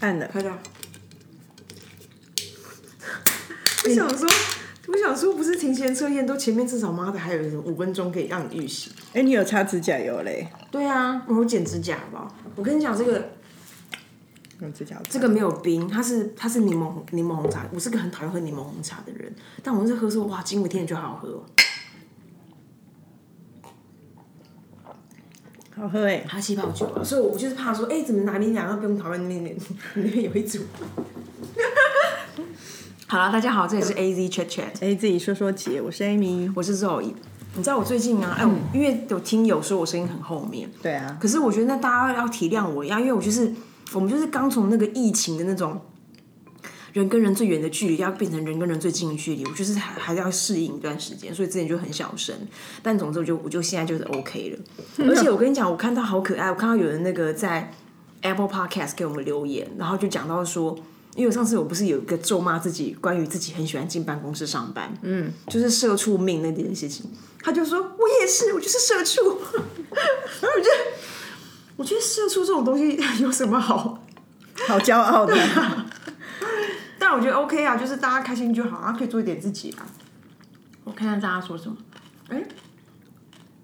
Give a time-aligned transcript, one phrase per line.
[0.00, 0.26] 按了。
[0.28, 0.50] 拍照。
[3.82, 4.28] 我想说，
[4.88, 8.90] 我想说，不是提前测验都前面至少妈的还有五分钟可以让你预习。
[9.14, 10.46] 哎、你有擦指甲油嘞？
[10.70, 12.28] 对啊，我有剪指甲，吧？
[12.56, 13.30] 我跟你讲，这个
[14.60, 17.66] 用指甲这个没有冰，它是它是柠檬柠檬红茶。
[17.72, 21.42] 我是个很讨厌喝柠檬红茶的人，但我是喝说哇，惊为天人就好好喝哦。
[25.76, 29.56] 好喝哎、哈气泡酒啊，所以我就是怕说，哎、怎么哪边两个不用讨论那边
[29.94, 30.58] 那边有一组。
[33.06, 36.52] 好了，大家好，这里是 A Z Chat Chat，A Z 说说姐，我是 Amy。
[36.54, 37.12] 我是 Zoe。
[37.56, 43.50] 你知道我最近啊，哎、我因为有听友说我声音很后面，对啊，可是我觉得那大家要体谅我一样，因为我就是
[43.92, 45.80] 我们就是刚从那个疫情的那种
[46.92, 52.34] 人跟人最远的距离，要变成人跟人最近的距离，我就是还还是要适应一段时间，所以之前就很小声。
[52.82, 55.06] 但总之我就我就现在就是 OK 了。
[55.08, 57.72] 而且我跟你讲，我看到好可爱，我看到有人那个在
[58.22, 60.78] Apple Podcast 给我们留言，然后就讲到说。
[61.16, 67.04] 因为我上次我不是有一个咒骂自己，关于自己很喜欢进办公室上班，嗯，就是社畜命那件事情，
[67.42, 70.70] 他就说我也是，我就是社畜， 我觉得
[71.74, 74.04] 我觉得社畜这种东西有什么好？
[74.68, 75.36] 好骄傲的。
[77.10, 79.82] 但我觉得 OK 啊，就是大家开心就好，啊，可以做一点自己啊。
[80.84, 81.76] 我看看大家说什么。
[82.28, 82.40] 哎、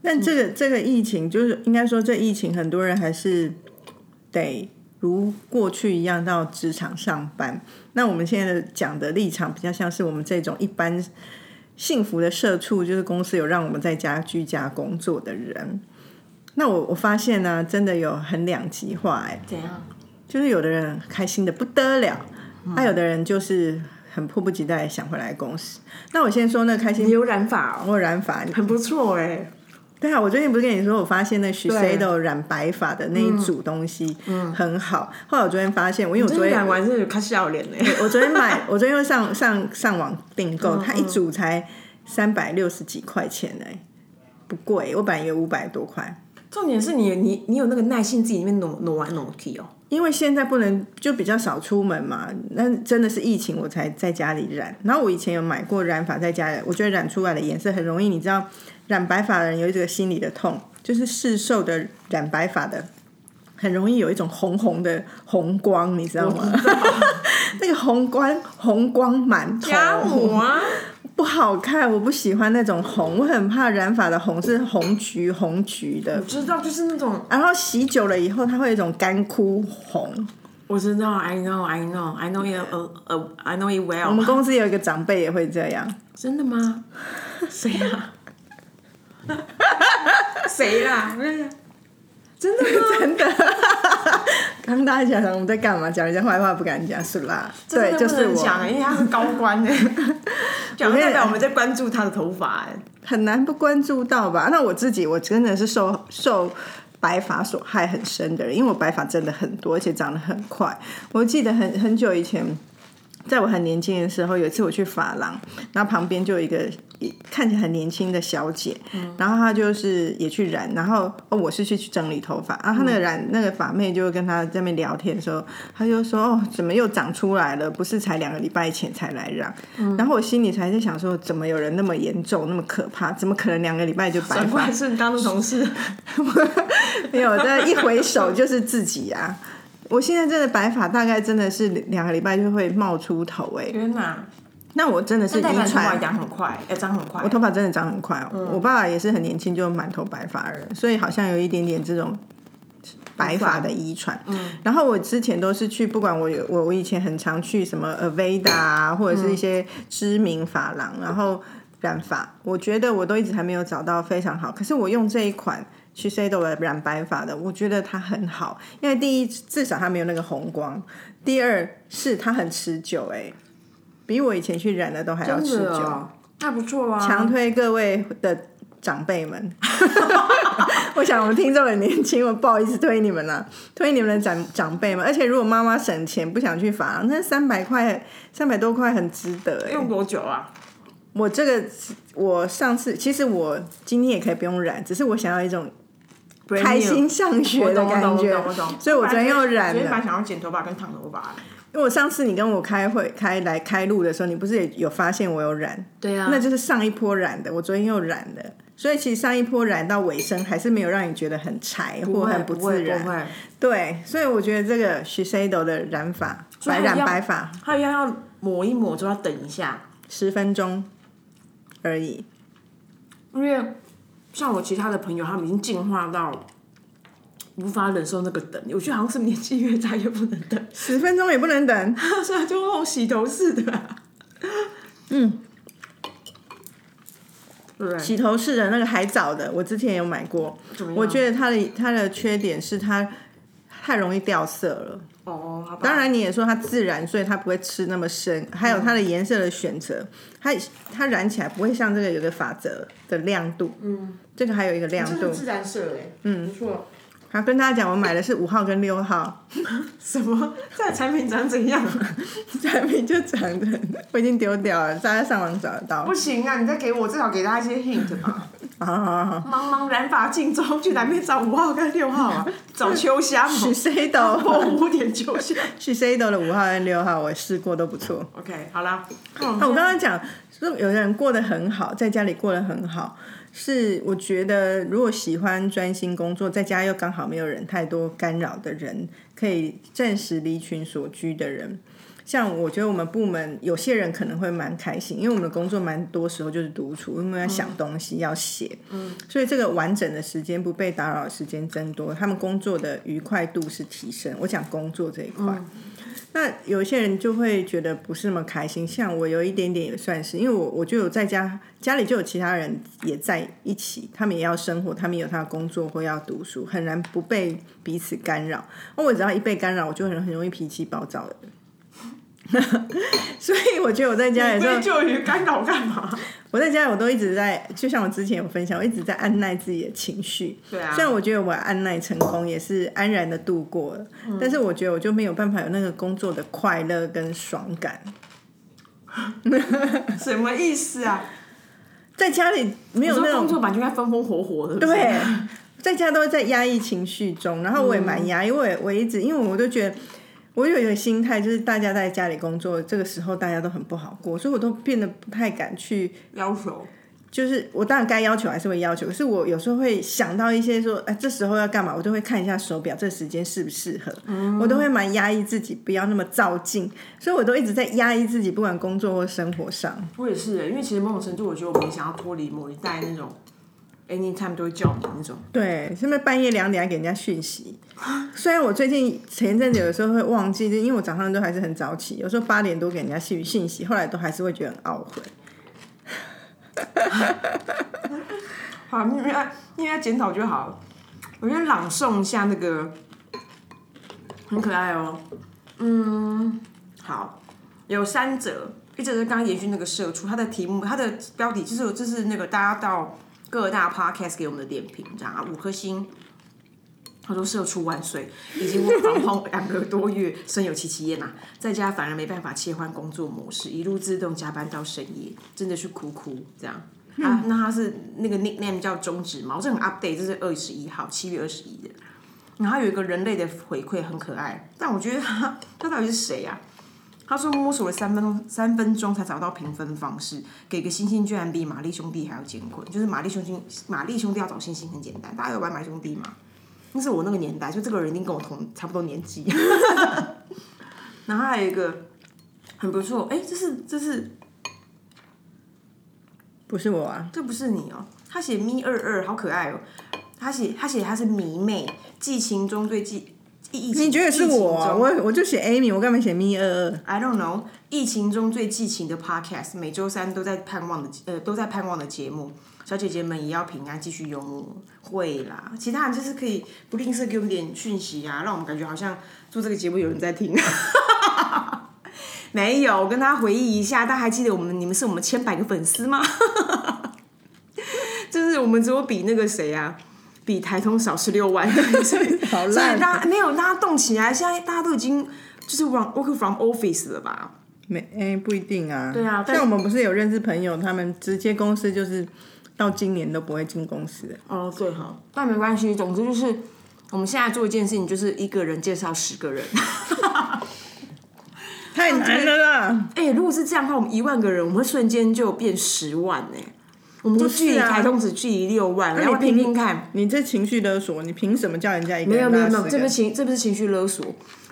[0.02, 3.52] 但这个这个疫情，就是应该说这疫情，很多人还是
[4.33, 7.61] 得如过去一样到职场上班。
[7.92, 11.00] 那我们现在的讲的立场比较像是我们这种一般
[11.77, 15.80] 幸福的社畜，就是公司有让我们在家居家工作的人。
[16.56, 19.84] 那我我发现呢、真的有很两极化哎、怎样？
[20.27, 22.27] 就是有的人开心的不得了，
[22.75, 23.81] 那、有的人就是
[24.14, 25.81] 很迫不及待想回来公司。
[26.12, 29.50] 那我先说那个开心你有染发哦，我有染发，很不错哎。
[29.98, 34.14] 对啊，我最近不是跟你说，我发现那 Shiseido 染白发的那一组东西
[34.55, 35.11] 很好。
[35.27, 37.78] 后来我昨天发现，我因为我昨天染完真的有看笑脸哎。
[38.03, 41.67] 我昨天买， 我昨天又上上上网订购，它一组才
[42.05, 43.78] 三百六十几块钱哎、
[44.46, 44.95] 不贵。
[44.95, 46.23] 我本来以为五百多块，
[46.56, 49.64] 重点是你你你有那个耐心，自己里面挪挪来挪去哦。
[49.90, 54.74] 因为现在不能就比较少出门嘛，那真的是疫情我才在家里染。
[54.83, 58.48] 然后我以前有买过染发在家里，我觉得染出来的颜色很容易，你知道，
[58.86, 62.86] 染白发的人有一个心理的痛，就是市售的染白发的。
[63.58, 66.52] 很容易有一种红红的红光，你知道吗？
[67.58, 70.86] 那个红光红光满头， 家母啊，不
[71.27, 80.27] 好看，我不喜欢那种红，我很怕染发的红是红橘红橘的我，知道就是那种，然后洗久了以后，它会有一种干枯红。
[80.69, 84.25] 我知道，I know, I know, I know it, uh, uh, I know it 我 well 们。
[84.25, 86.83] 公司有一个长辈也会这样，真的吗？
[87.48, 88.11] 谁呀？
[90.48, 91.17] 谁啦？
[92.39, 92.70] 真的吗？
[92.98, 93.25] 真的。
[94.67, 95.89] 刚刚大家想我们在干嘛？
[95.89, 97.49] 讲人家坏话不敢讲，是啦。
[97.69, 98.69] 对，就是我。
[98.69, 99.73] 因为他是高官哎，
[100.77, 102.77] 讲代表我们在关注他的头发哎。
[103.05, 104.49] 很难不关注到吧？
[104.51, 106.51] 那我自己，我真的是受受
[106.99, 110.77] 白发所害很深的人，因为我白发真的很多，而且长得很快。
[111.13, 112.45] 我记得很很久以前，
[113.29, 115.39] 在我很年轻的时候，有一次我去发廊，
[115.73, 118.77] 然后旁边就有一个一看起来很年轻的小姐，
[119.19, 125.45] 然后她就是也去染，然后哦我是去去整理头发，然后她那个染、那个发妹就跟她在那边聊天的时候，
[125.77, 127.70] 她就说哦怎么又长出来了？
[127.70, 129.55] 不是才两个礼拜前才来染，
[129.99, 133.12] 然后我心里才在想说，怎么有人那么严重，那么可怕？
[133.12, 134.70] 怎么可能两个礼拜就白发？
[134.70, 135.67] 是你刚刚的同事，
[137.12, 139.37] 没有，但一回首就是自己啊！
[139.88, 144.17] 我现在真的白发，大概真的是两个礼拜就会冒出头哎、天哪！
[144.75, 147.29] 那我真的是遗传，长很快，哎，长很快我。
[147.29, 148.49] 头发真的长很快哦。
[148.52, 152.14] 我爸爸也是很年轻就满头白发的人，所以好像有一点点这种
[153.17, 154.20] 白发的遗传。
[154.26, 161.41] 嗯，然后我之前都是去，不管我有我我以前很常去什么 Aveda 啊，或者是一些知名发廊，然后
[161.81, 164.53] 染发，我觉得我都一直还没有找到非常好。
[164.53, 165.64] 可是我用这一款。
[165.96, 170.81] 去 d o 的染白发的，我觉得它很好，因为第一至少它没有那个红光，
[171.25, 173.32] 第二是它很持久、哎，
[174.05, 175.65] 比我以前去染的都还要持久。
[175.65, 176.11] 哦，
[176.41, 177.00] 那不错啊。
[177.00, 178.38] 强推各位的
[178.82, 179.50] 长辈们，
[180.97, 185.03] 我想我们听众很年轻，我不好意思推你们了，推你们的长长辈们。
[185.03, 188.05] 而且如果妈妈省钱不想去发廊，那三百块、
[188.35, 190.53] 三百多块很值得哎、用多久啊？
[191.15, 191.65] 我这个
[192.12, 195.71] 我上次其实我今天也可以不用染，只是我想要一种
[196.49, 198.33] 开心上学的感觉
[198.79, 199.73] 所以我昨天又染了。
[199.73, 201.35] 昨天本来想要剪头发跟烫头发。
[201.73, 205.85] 因为我上次你跟我开会开来开录的时候，你不是也有发现我有染？
[206.01, 208.43] 对啊那就是上一波染的，我昨天又染了，
[208.77, 213.29] 所以其实上一波染到尾声，还是没有让你觉得很柴或很不自然。
[213.61, 220.83] 对，所以我觉得这个 Shiseido 的染法，白染白发它一样要抹一抹，就要等一下，十分钟
[221.83, 222.25] 而已。
[223.35, 223.61] 因为
[224.37, 226.47] 像我其他的朋友，他们已经进化到
[227.55, 233.97] 无法忍受那个等，我觉得好像是年纪越大越不能等， 十分钟也不能等， 所以就那种洗头式的、啊，
[235.09, 235.38] 嗯？
[237.99, 240.59] 洗头式的那个海藻的，我之前有买过，
[240.94, 243.09] 我觉得它的它的缺点是它
[243.85, 245.00] 太容易掉色了。
[245.26, 250.06] 哦，好吧当然你也说它自然，所以它不会吃那么深，还有它的颜色的选择，
[250.40, 250.55] 它
[250.93, 255.28] 它染起来不会像这个有个法则的亮度，嗯，这个还有一个亮度。
[255.31, 256.87] 自然色哎，嗯，不错。
[257.31, 259.44] 好，跟大家讲，我买的是五号跟六号，
[259.99, 260.55] 什么？
[260.76, 261.82] 这产品长怎样？
[262.62, 263.78] 产品就长得
[264.12, 266.14] 我已经丢掉了，大家上网找得到不。
[266.14, 266.58] 行啊！
[266.61, 268.46] 你再给我至少给他一些 hint 吧。
[268.78, 272.46] 好好好茫茫染发镜中，去南边找五号跟六号啊？
[272.75, 275.56] 找秋香哦，，Shiseido 破五点秋香。
[275.78, 278.25] Shiseido 的五号跟六号我试过都不错。
[278.38, 279.02] OK，好啦。
[279.40, 280.20] 那我刚刚讲，
[280.50, 283.17] 说有人过得很好，在家里过得很好，
[283.58, 291.79] 是我觉得如果喜欢专心工作，在家又刚好没有人太多干扰的人，可以暂时离群所居的人。
[292.26, 304.34] 像我觉得我们部门有些人可能会蛮开心，因为我们的工作蛮多时候就是独处，因为要想东西、要写，嗯，所以这个完整的时间不被打扰的时间增多，他们工作的愉快度是提升。
[304.40, 305.56] 我讲工作这一块，
[306.32, 318.67] 那有一些人就会觉得不是那么开心，像我有一点点也算是，因为我我就有在家家里就有其他人也在一起，他们也要生活，他们有他的工作或要读书，很难不被彼此干扰。
[318.96, 321.31] 那我只要一被干扰，我就很很容易脾气暴躁。
[323.39, 326.09] 所以我觉得我在家里的时候归，咎于干扰干嘛？
[326.51, 330.59] 我在家里我都一直在，就像我之前有分享，我一直在按耐自己的情绪。
[330.71, 338.01] 对啊虽然我觉得我按耐成功，也是安然的度过了，嗯但是我觉得我就没有办法有那个工作的快乐跟爽感。
[340.19, 341.25] 什么意思啊？
[342.17, 345.15] 在家里没有那种工作版就该风风火火的，对，
[345.83, 349.97] 在家都在压抑情绪中，然后我也蛮压抑，我也我一直因为我都觉得。
[350.56, 356.87] 我有一个心态，就是大家在家里工作，这个时候大家都很不好过，所以我都变得不太敢去要求。
[357.31, 364.11] 就是我当然该要求还是会要求，可是我有时候会想到一些说，哎，这时候要干嘛，我都会看一下手表，这时间适不适合，
[364.58, 370.02] 我都会蛮压抑自己，不要那么照进，所以我都一直在压抑自己，不管工作或生活上。
[370.17, 373.29] 我也是耶，因为其实某种程度，我觉得我们想要脱离某一代那种
[374.08, 375.37] anytime 都会叫你那种。
[375.53, 377.79] 对，是不是半夜两点还给人家讯息？
[378.35, 385.23] 虽然我最近前一阵子有时候会忘记，就因为我早上都还是很早起，有时候八点多给人家讯信息，后来都还是会觉得很懊悔。
[388.88, 389.35] 好，因为
[389.76, 390.81] 因为要检讨就好。
[391.41, 392.91] 我先朗诵一下那个，
[394.49, 395.19] 很可爱哦。
[395.79, 396.61] 嗯，
[397.02, 397.43] 好，
[397.88, 403.19] 有三则，一则是刚刚延续那个社畜，它的题目，它的标题就是就是那个大家到
[403.51, 406.07] 各大 podcast 给我们的点评，这样啊，五颗星。
[407.29, 416.81] 他说：“社畜万岁，已经防控两个多月，身有戚戚焉呐，在家反而没办法切换工作模式，一路自动加班到深夜，真的是哭哭这样。
[417.21, 421.91] 啊，那他是那个 nickname 叫中指毛，这很 update，这是二十一号，七月二十一的。
[422.59, 426.61] 然后有一个人类的回馈很可爱，但我觉得他他到底是谁呀、
[427.26, 432.87] 他说摸索了三分钟，三分钟才找到评分方式，给个星星居然比玛丽兄弟还要艰困。
[432.90, 436.35] 就是玛丽兄弟，玛丽兄弟要找星星很简单，大家有玩玛丽兄弟吗？
[436.92, 439.45] 那是我那个年代，就这个人一定跟我同差不多年纪。
[441.26, 442.06] 然后还有一个
[442.76, 444.37] 很不错，哎，这是这是
[446.66, 449.80] 不是我啊，这不是你哦，他写咪二二，好可爱哦。
[450.38, 451.87] 他写他写他是迷妹，
[452.21, 453.35] 寄情中对寄
[453.76, 462.52] 疫情，你觉得是我、我我就写 Amy，我干嘛写咪二二？I don't know，疫情中最激情的 podcast，每周三都在盼望的呃都在盼望的节目，
[462.85, 464.76] 小姐姐们也要平安，继续幽默。
[465.02, 469.16] 会啦，其他人就是可以不吝啬给我们点讯息啊，让我们感觉好像
[469.50, 470.52] 做这个节目有人在听。
[472.50, 476.21] 没有，我跟大家回忆一下，大家还记得我们你们是我们千百个粉丝吗？
[478.30, 479.97] 就是我们只有比那个谁啊，
[480.47, 481.71] 比台通少十六万，
[482.03, 485.26] 所以好所以烂大家没有大家动起来，现在大家都已经
[485.67, 487.50] 就是 work from office 了吧？
[487.88, 489.11] 没，哎、不一定啊。
[489.12, 492.26] 对啊但像我们不是有认识朋友，他们直接公司就是
[492.76, 494.38] 到今年都不会进公司。
[494.49, 496.55] 哦，对哈，但没关系，总之就是
[497.11, 499.65] 我们现在做一件事情，就是一个人介绍十个人。
[501.95, 503.09] 太难了啦！
[503.17, 506.59] 哎、如果是这样的话，我们一万个人，我们会瞬间就变十万呢、
[507.26, 510.09] 我们就距离啊台中只距离六万，那然后你凭听听看。
[510.12, 514.25] 你这情绪勒索，你凭什么叫人家一个没有人没有没有，这不是情这不是情绪勒索。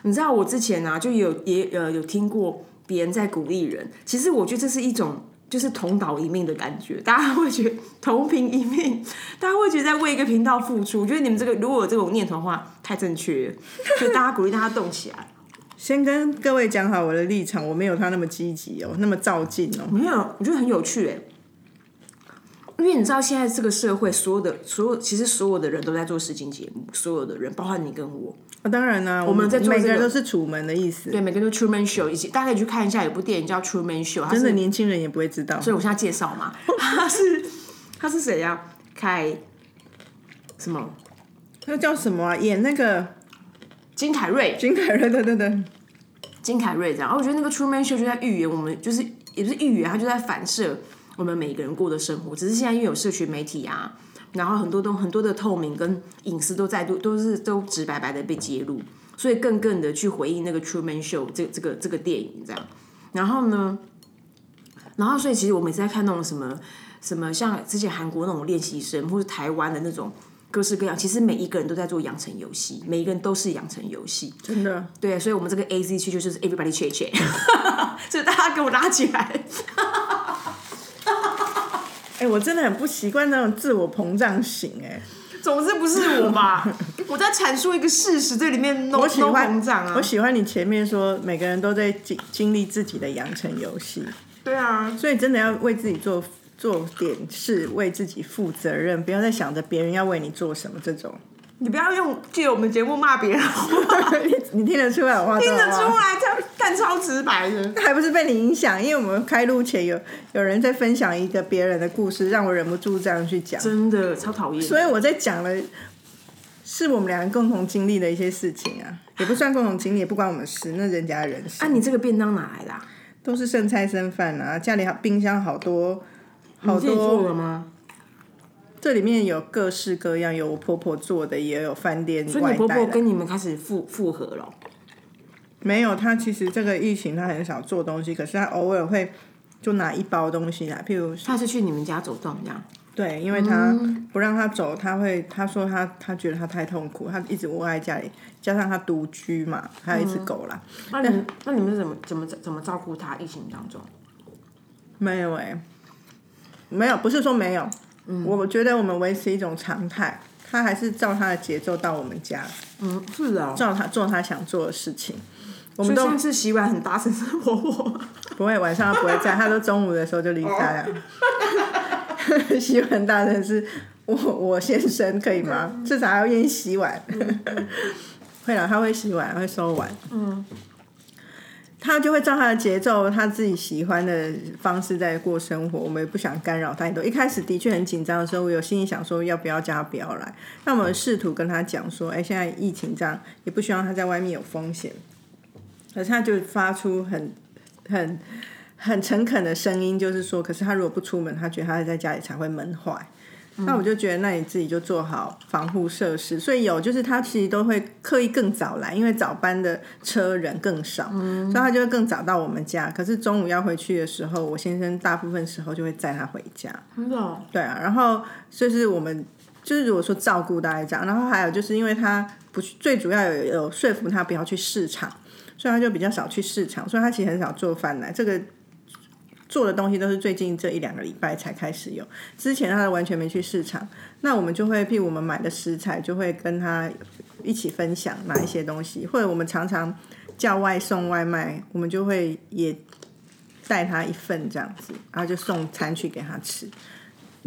[0.02, 9.04] 你知道我之前啊，就有也呃有听过别人在鼓励人，其实我觉得这是一种就是同岛一命的感觉，大家会觉得同频一命，
[9.40, 11.00] 大家会觉得在为一个频道付出。
[11.00, 13.54] 我觉得你们这个如果有这种念头的话，太正确了，
[13.98, 15.26] 所以大家鼓励大家动起来。
[15.76, 19.84] 先跟各位讲好我的立场，我没有他那么积极哦，那么照进哦。
[19.90, 21.18] 没有，我觉得很有趣哎。
[22.78, 31.10] 因为你知道，现在这个社会，所有的所有，其实所有的人都在做实境节目，所有的人，包括你跟我，啊，当然啦、我们在做每个人都是楚门的意思。
[31.10, 35.60] 对，每个人都 Truman Show，以及大家可以去看一下，有部电影叫 Truman Show，真的年轻人也不会知道。
[35.60, 37.44] 所以我现在介绍嘛， 他是
[37.98, 38.60] 他是谁呀、
[38.94, 39.36] 凯
[40.58, 40.90] 什么？
[41.66, 42.36] 那叫什么啊？
[42.36, 43.06] 演那个
[43.94, 45.62] 金凯瑞，金凯瑞，对对对，
[46.42, 47.08] 金凯瑞这样。
[47.08, 49.02] 然后我觉得那个 Truman Show 就在预言我们，就是
[49.34, 50.78] 也不是预言，他就在反射
[51.16, 52.34] 我们每一个人过的生活。
[52.34, 53.96] 只是现在因为有社群媒体啊，
[54.32, 58.80] 然后很多都很多的透明跟隐私都在都都是都直白白的被揭露，
[59.16, 62.66] 所以更更的去回应那个 Truman Show 这这个这个电影这样。
[63.12, 63.78] 然后呢，
[64.96, 66.58] 然后所以其实我每次在看那种什么
[67.00, 70.12] 什么像之前韩国那种练习生，或者台湾的那种。
[70.50, 74.32] 各式各样，其实每一个人都在做养成游戏，每一个人都是养成游戏。
[74.40, 74.86] 真的。
[75.00, 77.12] 对，所以我们这个 A Z 区就是 everybody check check，
[78.08, 79.44] 所以大家给我拉起来。
[82.24, 84.98] 哎、我真的很不习惯那种自我膨胀型、哎，
[85.42, 86.66] 总之不是我吧？
[87.06, 90.00] 我在阐述一个事实，这里面 no 我喜 no 欢膨胀啊我。
[90.00, 94.02] 喜欢你前面说每个人都在经经历自己的养成游戏，
[94.42, 96.24] 对啊，所以真的要为自己做
[96.56, 101.14] 做点事，为自己负责任，不要再想着别人要为你做什么这种。
[101.64, 103.40] 你不要用借我们节目骂别人，
[104.52, 107.72] 你你听得出来我话听得出来，这但超直白的。
[107.80, 108.80] 还不是被你影响？
[108.80, 109.98] 因为我们开录前有
[110.32, 114.62] 有人在分享一个别人的故事，让我忍不住这样去讲，真的超讨厌。
[114.62, 115.56] 所以我在讲了，
[116.66, 121.66] 是我们两个共同经历的一些事情啊，也不算共同经历，也不关我们事，那人家的人生。
[121.66, 122.84] 啊，你这个便当哪来的、啊？
[123.22, 126.02] 都是剩菜剩饭啊，家里还冰箱好多
[126.58, 127.64] 好你自己做吗？
[128.84, 132.68] 这里面有各式各样，有我婆婆做的，也有饭店所以你婆。
[132.68, 134.46] 婆跟你们开始复复合了？
[135.60, 139.10] 没有，她其实这个疫情她很少做东西，可是她偶尔会
[139.62, 142.62] 就拿一包东西来，譬如她是去你们家走动这样？
[142.94, 143.74] 对，因为他
[144.12, 148.10] 不让他走，他会他说她她觉得他太痛苦，他一直窝在家里，
[148.42, 150.62] 加上他独居嘛，还有一只狗啦，
[150.92, 153.16] 那你那你们是怎么怎么怎么照顾他？
[153.16, 153.80] 疫情当中？
[154.98, 155.58] 没有哎、
[156.68, 157.66] 没有，不是说没有，
[158.06, 160.20] 嗯我觉得我们维持一种常态，
[160.50, 162.44] 他还是照他的节奏到我们家。
[162.80, 163.54] 嗯，是哦。
[163.56, 165.16] 照他做他想做的事情。
[165.76, 168.00] 我们都所以上次洗碗很大声是婆婆。
[168.36, 170.86] 不会晚上他不会在，他都中午的时候就离开了。
[172.60, 173.66] 洗碗大人是
[174.06, 175.72] 我我先生可以吗？
[175.84, 177.02] 至少还要愿意洗碗。
[178.46, 179.90] 会了，他会洗碗，会收碗。
[180.10, 180.44] 嗯。
[181.86, 185.78] 他就会照他的节奏，他自己喜欢的方式在过生活。
[185.78, 187.04] 我们也不想干扰太多。
[187.04, 190.34] 一开始的确很紧张的时候，我有心里想说要不要叫他不要来。
[190.64, 194.92] 那我们试图跟他讲说，哎、现在疫情这样，也不希望他在外面有风险。
[195.92, 197.30] 可是他就发出很
[197.86, 198.18] 很
[198.78, 203.08] 很诚恳的声音，就是说，可是他如果不出门，他觉得他在家里才会闷坏。
[203.56, 206.40] 那我就觉得，那你自己就做好防护设施。
[206.40, 212.90] 所以有就是他其实都会刻意更早来，因为早班的车人更少，所以他就会更早到我们家。
[212.90, 216.68] 可是中午要回去的时候，我先生大部分时候就会载他回家。
[216.96, 217.40] 真的、哦？
[217.52, 219.24] 对啊，然后就是我们
[219.62, 225.08] 就是如果说照顾大家然后还有就是因为他不去，最主要有有说服他不要去市场，
[225.56, 228.10] 所以他就比较少去市场，所以他其实很少做饭来。
[228.10, 228.40] 这个
[229.54, 232.04] 做的东西都是最近这一两个礼拜才开始有，
[232.36, 233.86] 之前他完全没去市场。
[234.22, 236.90] 那我们就会，譬如我们买的食材，就会跟他
[237.44, 239.96] 一起分享哪一些东西，或者我们常常
[240.36, 242.76] 叫外送外卖，我们就会也
[243.68, 246.68] 带他一份这样子，然后就送餐去给他吃。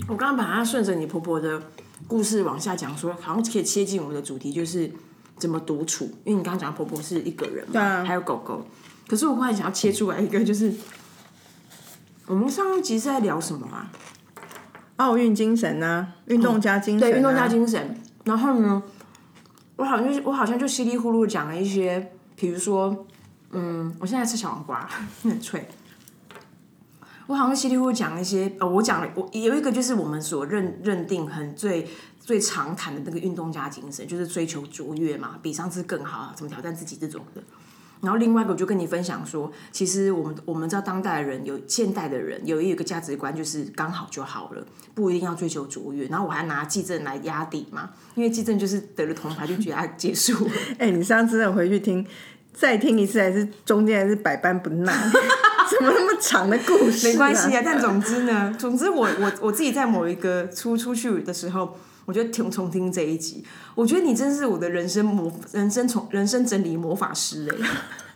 [0.08, 1.62] 我刚刚把它顺着你婆婆的
[2.08, 4.90] 故事往下讲，说好像可以切进我们的主题，就是
[5.38, 6.06] 怎么独处。
[6.24, 8.66] 因为你刚刚讲婆婆是一个人嘛，啊还有狗狗。
[9.10, 10.72] 可是我忽然想要切出来一个，就是
[12.28, 13.90] 我们上一集是在聊什么啊？
[14.98, 17.98] 奥运精神啊，运动家精神、啊对，运动家精神。
[18.26, 18.84] 然后呢，
[19.78, 23.06] 我好像就我好像就稀里糊涂地讲了一些，比如说，
[23.52, 24.90] 嗯，我现在吃小黄瓜，
[25.24, 25.70] 很 脆。
[27.28, 31.88] 我好像稀里糊涂讲了一些，呃，我讲了，我有一个就是我们所认认定很最
[32.20, 37.42] 最常谈的那个运动家精神，就是追求卓越嘛，比上次更好，怎么挑战自己这种的。
[38.02, 46.08] 然后另外一个我就跟你分享说，其实我们我们知道当代人有现代的人有一个价值观，就是刚好就好了，不一定要追求卓越。
[46.08, 50.52] 然后我还拿季正来压底嘛，因为季正就是得了铜牌就觉得他结束了。
[50.78, 52.06] 哎、你上次回去听，
[52.54, 54.94] 再听一次，还是中间还是百般不耐？
[55.70, 61.78] 怎么那么长的故事、没关系啊，但总之呢，总之我我我自己在某一个出出去的时候，
[62.08, 63.44] 我就听重听这一集，
[63.76, 67.68] 我觉得你真是我的人生魔人生从人生整理魔法师哎、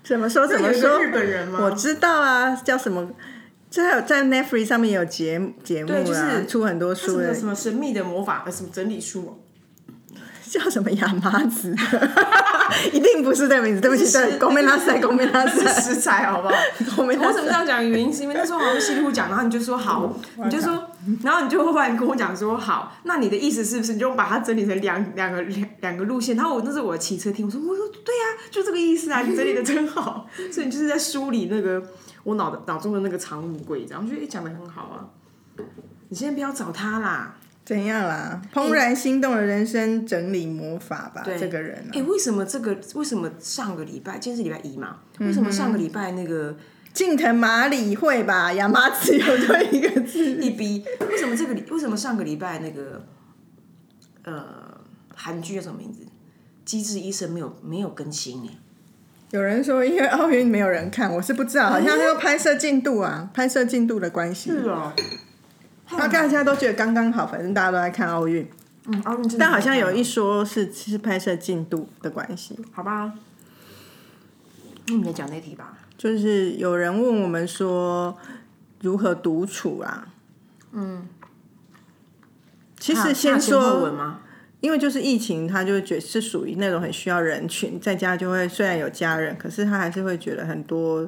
[0.01, 0.98] 怎么说怎么说？
[0.98, 3.05] 日本人吗我知道啊，叫什么？
[3.69, 9.31] 这还有在 Netflix 上面也有节节目啦，对就是出很多书的什么神秘的魔法呃什么整理书哦、
[10.50, 11.75] 叫什么亚麻子，
[12.93, 16.55] 一定不是这个名字，对不起，是对，公面拉塞，公面拉是塞，食材好不好？
[16.95, 17.57] 公面拉我怎么这塞。
[17.60, 17.89] 样讲？
[17.89, 20.90] 原因是因为那时候好像稀里糊讲，然后你就说好，你就说，
[21.24, 26.36] 然后你就忽然跟我讲说好，那你的意思是不是你就把它整理成两两个两两个路线？
[26.36, 31.84] 然后我那是我骑车听，我说我说对呀、就这个意思啊，你整理的真好， 所以你就是在梳理那个
[32.24, 35.10] 我脑的脑中的那个藏物柜，这样我觉得诶讲的很好啊。
[36.10, 38.41] 你先不要找他啦，怎样啦？
[38.53, 42.77] 怦然心动的人生整理魔法吧，这个人、啊哎、，为什么这个？
[42.96, 44.98] 为什么上个礼拜，今天是礼拜一嘛？
[45.20, 46.55] 为什么上个礼拜那个
[46.93, 48.51] 近藤麻里会吧？
[48.53, 50.83] 亚麻子有对一个字，一逼？
[51.10, 51.63] 为什么这个礼？
[51.71, 53.05] 为什么上个礼拜那个
[54.24, 54.79] 呃
[55.15, 56.03] 韩剧叫什么名字？
[56.65, 58.50] 《机智医生》没有没有更新哎？
[59.31, 64.91] 有人说因为奥运没有人看，我是不知道，好像说拍摄进度啊，拍摄进度的关系，是哦，
[65.91, 68.45] 那大家都觉得刚刚好，反正大家都在看奥运，
[68.88, 73.13] 嗯，奥运但好像有一说是是拍摄进度的关系，好吧？
[74.88, 75.77] 那你来讲那题吧。
[76.01, 78.17] 就是有人问我们说
[78.81, 80.08] 如何独处啊，
[80.72, 81.08] 嗯，
[82.79, 84.17] 其实先说？
[84.62, 91.08] 因为就是疫情，他就觉得是属于那种很需要人群，在家就会虽然有家人，可是他还是会觉得很多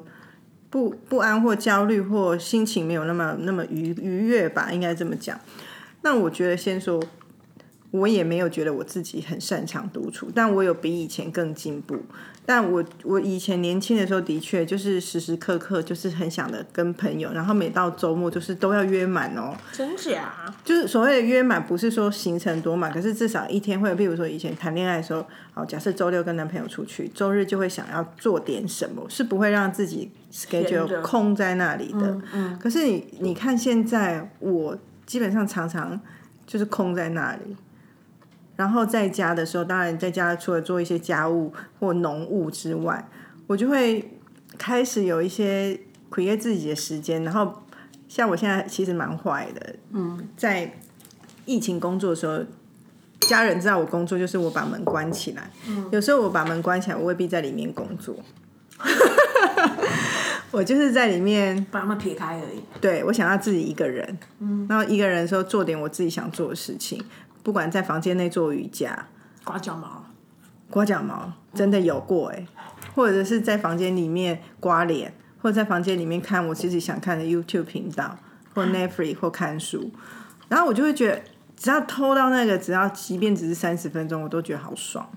[0.69, 5.39] 不不安或焦虑或心情没有那么那么愉愉悦吧，应该这么讲。
[6.03, 7.03] 那我觉得先说，
[7.93, 11.99] 我也没有觉得我自己很擅长独处，但我有比以前更进步。
[12.43, 19.55] 但我我以前年轻的时候，的确就是时时刻刻就是很想的跟朋友，然后每到周末就是都要约满哦。
[19.71, 20.33] 真假？
[20.65, 32.19] 就是所谓的约满，不是说行程多满，可是至少一天会有，比如说以前谈恋爱的时候，好，假设周六跟男朋友出去，周日就会想要做点什么，是不会让自己 schedule 空在那里的。
[32.33, 34.75] 嗯，可是你你看现在，我
[35.05, 36.01] 基本上常常
[36.47, 37.55] 就是空在那里。
[38.55, 43.09] 然后在家的时候，当然在家除了做一些家务或农务之外，
[43.47, 44.11] 我就会
[44.57, 45.79] 开始有一些
[46.11, 47.23] create 自己的时间。
[47.23, 47.63] 然后
[48.07, 50.79] 像我现在其实蛮坏的，嗯，在
[51.45, 52.39] 疫情工作的时候，
[53.21, 55.49] 家人知道我工作，就是我把门关起来。
[55.67, 58.15] 嗯，有时候我把门关起来，我未必在里面工作。
[60.51, 62.61] 我就是在里面，把他们撇开而已。
[62.79, 67.03] 对我想要自己一个人，嗯，然后一个人的时候做点我自己想做的事情，
[67.43, 69.07] 不管在房间内做瑜伽、
[69.43, 70.05] 刮脚毛，
[70.69, 72.47] 刮脚毛，真的有过哎、
[72.95, 78.17] 或者是在房间里面刮脸，或者在房间里面看我自己想看的 YouTube 频道，
[78.55, 79.91] 或 Netflix 或看书，
[80.47, 81.21] 然后我就会觉得，
[81.57, 85.09] 只要偷到那个，只要即便只是三十分钟，我都觉得好爽。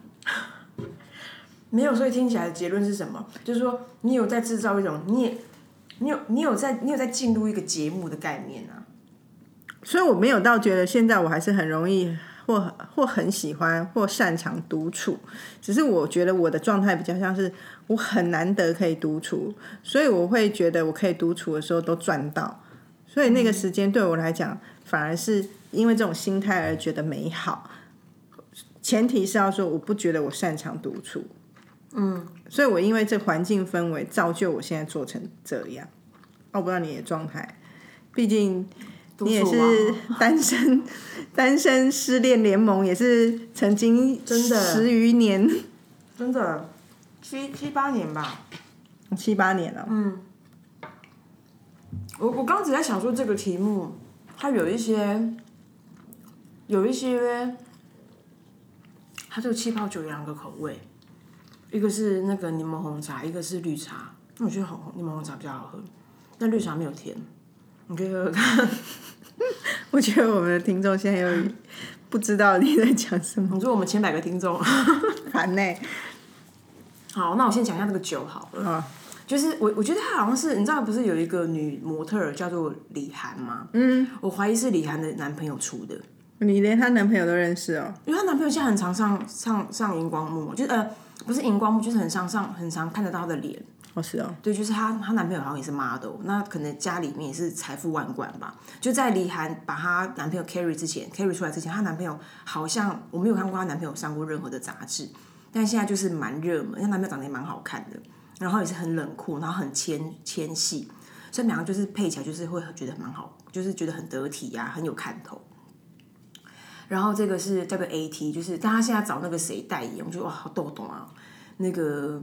[1.71, 3.25] 没有，所以听起来的结论是什么？
[3.45, 5.39] 就是说你有在制造一种，你也，
[5.99, 8.86] 你有你有在你有在进入一个节目的概念啊。
[9.87, 12.12] 所以我没有到觉得现在我还是很容易
[12.44, 15.16] 或或很喜欢或擅长独处，
[15.62, 17.53] 只是我觉得我的状态比较像是
[17.87, 22.64] 我很难得可以独处，所以我会觉得我可以独处的时候都赚到，
[23.07, 27.70] 所以那个时间对我来讲反而是因为这种心态而觉得美好。
[28.83, 31.25] 前提是要说我不觉得我擅长独处，
[31.92, 35.87] 嗯，所以我因为这环境氛围造就我现在做成这样。
[36.51, 37.57] 我不知道你的状态，
[38.12, 38.68] 毕竟
[39.21, 40.83] 你也是 单身，
[41.35, 45.49] 单身失恋联盟也是曾经真的十余年，
[46.19, 46.69] 真的
[47.23, 48.43] 七七八年吧。
[49.17, 49.87] 七八年了。
[49.89, 50.19] 嗯，
[52.19, 53.93] 我我刚刚只在想说这个题目，
[54.37, 55.33] 它有一些
[56.67, 57.57] 有一些，
[59.31, 60.81] 它这个气泡酒有两个口味，
[61.71, 64.13] 一个是那个柠檬红茶，一个是绿茶。
[64.39, 65.81] 那我觉得红柠檬红茶比较好喝，
[66.37, 67.17] 但绿茶没有甜，
[67.88, 68.68] 你可以喝喝看。
[69.90, 71.29] 我觉得我们的听众现在又
[72.09, 74.59] 不知道你在讲什么，你说我们千百个听众，
[75.33, 75.62] 烦呢、
[77.12, 78.70] 好，那我先讲一下这个酒好了。
[78.70, 78.85] 啊，
[79.27, 83.68] 就是我，我觉得他好像是，你知道不是有一个女模特儿叫做李涵吗？
[83.72, 85.96] 嗯，我怀疑是李涵的男朋友出的。
[86.38, 87.92] 你连她男朋友都认识哦？
[88.05, 90.87] 因为她男朋友现在很常上上上荧光幕，就是呃
[91.27, 93.62] 不是荧光幕，就是很常上很常看得到她的脸。
[94.03, 98.55] 是哦，对，就是她她男朋友好像也是 model，那可能家里面也是财富万贯吧。
[98.81, 105.09] 就在李涵把她男朋友 carry 之前，carry 出来之前，她男朋友好像我没有看过她男朋友上过任何的杂志，
[105.51, 107.99] 但现在就是蛮热门，她男朋友长得也蛮好看的，
[108.39, 110.91] 然后也是很冷酷，然后很纤纤细，
[111.33, 115.41] 所以两个就是配起来就是会觉得蛮好，就是觉得很得体呀、很有看头。
[116.89, 121.09] 然后这个是叫做 AT，就是但他现在找那个谁代言，我觉得哇好逗懂啊，
[121.57, 122.23] 那个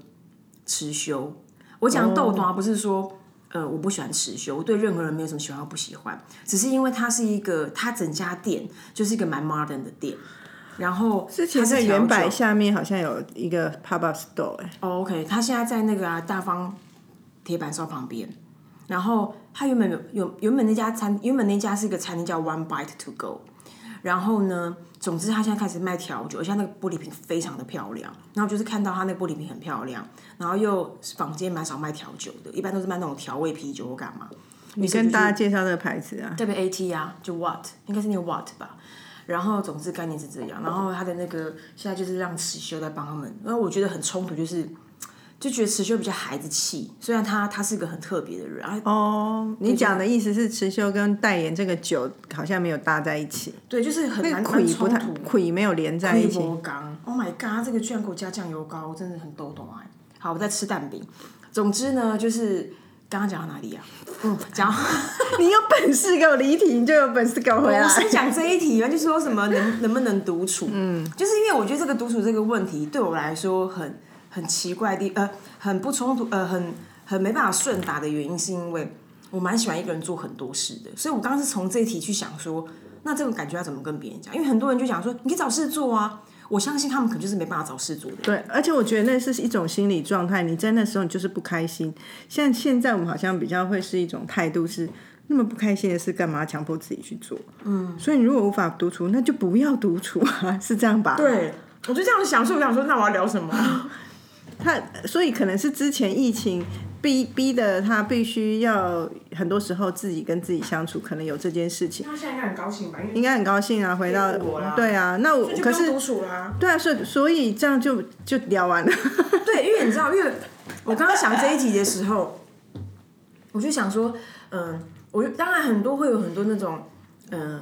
[0.67, 1.35] 池修。
[1.83, 3.17] 我讲逗懂啊，不是说
[3.51, 10.15] 呃我不喜欢持修，我对任何人没有什么喜欢或不喜欢，只是因为它是一个，它整家店就是一个蛮 modern 的店。
[10.77, 16.75] 然后之前它在原百酒下面好像有一个 pop up store，哎，哦，OK，他现在在那个啊大方
[17.43, 18.27] 铁板烧旁边，
[18.87, 23.41] 然后他原本有有原本那家餐原本那家是一个餐厅叫 One Bite to Go，
[24.03, 34.29] 然后呢，总之他现在开始卖调酒，而且那个玻璃瓶非常的漂亮，然后就是看到他那个玻璃瓶很漂亮，然后又坊间蛮少卖调酒的，一般都是卖那种调味啤酒或干嘛。
[34.75, 36.35] 你跟大家介绍这个牌子啊？
[36.37, 38.77] 这边 AT 啊，就 What 应该是那个 What 吧。
[39.25, 44.67] 然后总之概念是这样，然后他的那个现在就是让池修在帮他们，然后我觉得很冲突，就是
[45.43, 55.13] 就觉得池秀比较孩子气，虽然他他是个很特别的人，啊，哦，你讲的意思是池秀跟代言这个酒好像没有搭在一起，对，就是很难冲突。
[55.25, 56.39] 魁没有连在一起。
[56.39, 56.61] ，Oh
[57.09, 59.85] my god，这个居然给我加酱油膏，我真的很抖懂哎。
[60.17, 61.03] 好，我在吃蛋饼。
[61.51, 62.71] 总之呢，就是
[63.09, 63.83] 刚刚讲到哪里啊？
[64.23, 64.77] 嗯，讲到
[65.37, 67.89] 你有本事给我离题，你就有本事给我回来我。
[67.89, 70.69] 是讲这一题嘛，就是说什么能能不能独处？
[70.71, 73.99] 嗯，就是因为我觉得这个独处这个问题对我来说很
[74.33, 76.73] 很奇怪的，呃，很不冲突，呃，很
[77.05, 78.91] 很没办法顺达的原因，是因为
[79.29, 82.67] 我蛮喜欢一个人做很多事的，所以我刚刚是从这一题去想说，
[83.03, 84.33] 那这种感觉要怎么跟别人讲？
[84.33, 86.21] 因为很多人就讲说，你可以找事做啊。
[86.49, 88.17] 我相信他们可能就是没办法找事做的。
[88.21, 91.93] 对，而且我觉得那是一种心理状态，你在那时候你就是不开心。
[92.27, 94.89] 像现在我们好像比较会是一种态度是。
[95.27, 97.39] 那么不开心的事，干嘛强迫自己去做？
[97.63, 101.15] 嗯，所以你如果无法独处，那就不要独处啊，是这样吧？
[101.15, 101.53] 对，
[101.87, 103.49] 我就这样想，所以我想说，那我要聊什么？
[104.63, 106.65] 他所以可能是之前疫情
[107.01, 112.99] 逼逼的他必须要很多时候自己跟自己相处，可能有这件事情，他现在应该很高兴吧？
[113.13, 114.31] 应该很高兴啊，回到
[114.75, 116.55] 对啊，那我可是独处啦。
[116.59, 118.91] 对啊，所以所以这样就就聊完了。
[119.45, 120.31] 对，因为你知道，因为
[120.85, 122.39] 我刚刚想这一集的时候，
[123.51, 124.15] 我就想说，
[124.51, 124.79] 嗯，
[125.11, 126.83] 我就当然很多会有很多那种，
[127.31, 127.61] 嗯，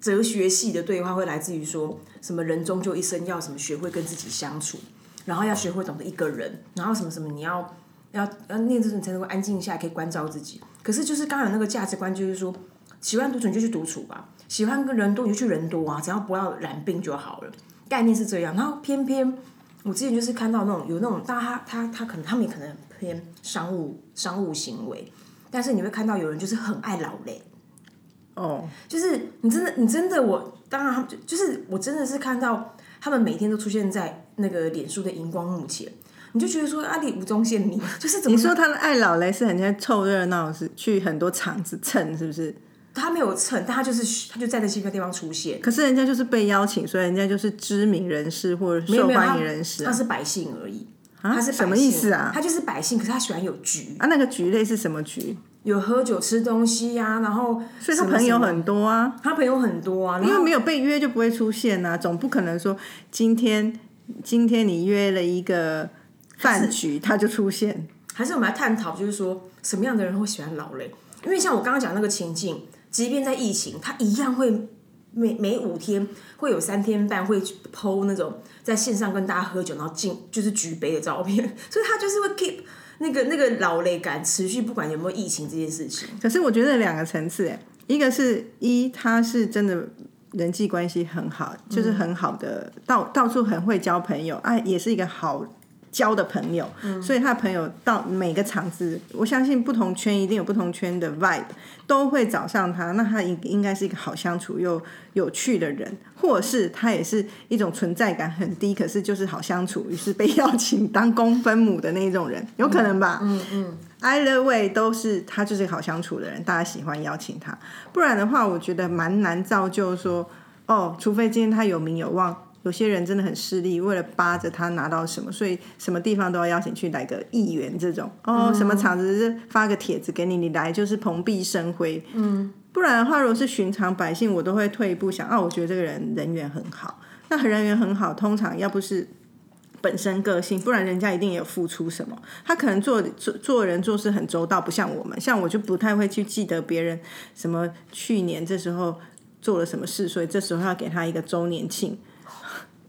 [0.00, 4.78] 哲学系的对话会来自于说什么人终究一生要什么学会跟自己相处，
[5.24, 7.74] 然后要学会懂得一个人，然后什么什么你要
[8.12, 10.60] 要要念这种才能够安静下来，可以关照自己。
[10.82, 12.54] 可是就是刚刚有那个价值观，就是说
[13.00, 17.50] 喜欢独处你就去独处吧，喜欢跟人多你就去人多啊，只要不要染病就好了。
[17.88, 19.36] 概念是这样，然后偏偏
[19.82, 25.12] 我之前就是看到那种有那种，大家他他他可能他们也可能偏商务商务行为，
[25.50, 27.42] 但是你会看到有人就是很爱劳累，
[28.34, 35.90] 哦，就是你真的你真的我当然他们就就是我真的是看到他们每天都出现在那个脸书的荧光幕前，
[36.34, 42.54] 你就觉得说阿里无中线你就是怎么你说他的爱老雷是很像凑热闹，是去很多场子蹭，是不是？
[42.94, 49.90] 他没有蹭，但他就是他就在那些个地方出现，可是人家就是被邀请，所以人家就是知名人士或者受欢迎人士啊。
[49.90, 50.86] 他是百姓而已，
[51.22, 52.30] 啊他是什么意思啊？
[52.32, 55.36] 他就是百姓，可是他喜欢有局，啊，那个局类是什么局？
[55.64, 62.76] 有喝酒吃东西呀、然后所以他朋友很多啊，他朋友很多啊，因为没有被约就不会出现啊、总不可能说
[63.10, 63.78] 今天
[64.24, 65.88] 今天你约了一个
[66.38, 67.86] 饭局，他就出现。
[68.14, 70.92] 还是我们来探讨，就是说什么样的人会喜欢劳累？
[71.24, 74.68] 因为像我刚刚讲那个情境，即便在疫情，他一样会
[75.12, 76.06] 每每五天
[76.38, 77.40] 会有三天半会
[77.72, 82.58] 剖那种在线上跟大家喝酒，然后敬就是举杯的照片，所以他就是会 keep
[83.02, 86.08] 那个那个劳累感持续，不管有没有疫情这件事情。
[86.22, 89.86] 可是我觉得两个层次，哎，一个是一他是真的
[90.30, 95.44] 人际关系很好，就是很好的到到处很会交朋友，啊，也是一个好。
[95.92, 96.66] 交的朋友，
[97.02, 101.44] 所以他的朋友到每个场子，我相信不同圈一定有不同圈的 vibe，
[101.86, 102.92] 都会找上他。
[102.92, 113.20] 那他应应该是一个好相处又有趣的人，或者是他也是一种存在感很低，可是就是好相处，于是被邀请当公分母的那种人， 有可能吧？
[113.22, 117.56] 嗯嗯，either way 都是他就是好相处的人，大家喜欢邀请他。
[117.92, 120.26] 不然的话，我觉得蛮难造就说，
[120.64, 122.34] 哦，除非今天他有名有望。
[122.62, 132.02] 有些人真的很势利，为了扒着他拿到什么，所以什么地方都要邀请去来个议员这种哦，什么场子发个帖子给你，你来就是蓬荜生辉。
[132.14, 137.00] 嗯，不然的话，如果是寻常百姓，我都会退一步想，啊，我觉得这个人人缘很好。
[137.28, 139.08] 那人缘很好，通常要不是
[139.80, 142.16] 本身个性，不然人家一定也有付出什么。
[142.44, 147.00] 他可能做做做人做事很周到，不像我们，像我就不太会去记得别人
[147.34, 149.00] 什么去年这时候
[149.40, 151.98] 做了什么事，所以这时候要给他一个周年庆。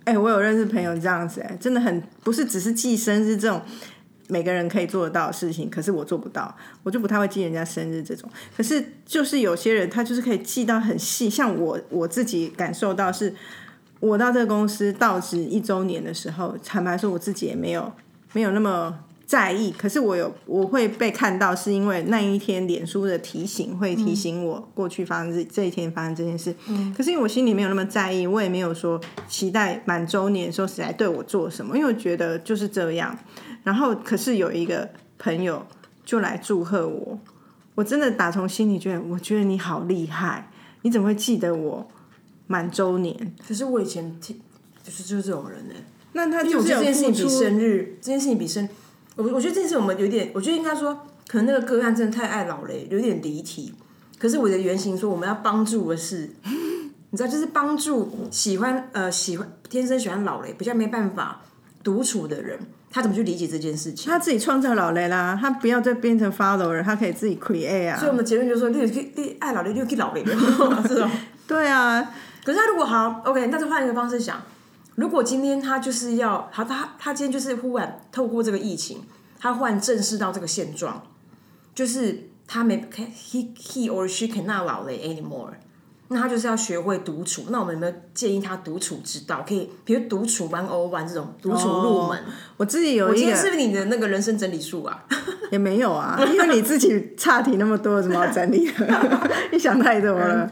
[0.05, 3.61] 哎、我有认识朋友这样子、哎，真的很不是只是记生日这种。
[4.29, 8.27] 每个人可以做得到的事情，可是我做不到，我就不太会记人家生日这种。
[8.55, 13.35] 可是就是有些人，他就是可以记到很细，像我我自己感受到是，
[13.99, 17.91] 我到这个公司到职一周年的时候，坦白说我自己也没有
[18.31, 26.53] 没有那么在意，可是我有我会被看到，是因为那一天脸书的提醒会提醒我过去发生这这一天发生这件事。
[26.95, 33.17] 可是因为我心里没有那么在意，我也没有说期待满周年的时候谁来对我做什么，因为我觉得就是这样。
[33.63, 35.65] 然后可是有一个朋友
[36.05, 37.19] 就来祝贺我，
[37.75, 41.87] 我真的打从心里觉得，我觉得你好厉害，你怎么会记得我
[42.45, 43.33] 满周年？
[43.47, 44.39] 可是我以前听
[44.83, 45.73] 就是就是这种人呢、
[46.11, 48.67] 那他就是这件事情比生日，这件事情比生，
[49.15, 53.73] 我我觉得这次我们有点，我觉得应该说，可能那个个案真的太爱老雷，有点离题。
[54.19, 56.29] 可是我的原型说，我们要帮助的是，
[57.11, 61.41] 你知道，就是帮助喜欢呃喜欢天生喜欢老雷，比较没办法
[61.83, 62.57] 独处的人，
[62.89, 64.09] 他怎么去理解这件事情？
[64.09, 68.09] 他自己创造老雷啦，他不要再变成 follower，他可以自己 create 啊所以。
[68.09, 70.23] 我们的结论就是说，你你爱老雷，你有去老雷，
[70.87, 71.09] 这种。
[71.45, 72.01] 对啊，
[72.45, 74.41] 可是他如果好，OK，那就换一个方式想，
[74.95, 79.01] 如果今天他就是要，他，他他今天就是忽然透过这个疫情，
[79.39, 81.01] 他忽然正视到这个现状，
[81.73, 85.49] 就是他没 he he or she cannot 老了 anymore，
[86.09, 87.45] 那他就是要学会独处。
[87.49, 89.43] 那我们有没有建议他独处之道？
[89.47, 92.19] 可以，比如独处 one o one 这种独处入门。
[92.57, 95.03] 我自己有我今一个天是不是你的那个人生整理术啊？
[95.49, 98.71] 也没有啊，因为你自己差题那么多，怎么好整理？
[99.51, 100.51] 你想太多了。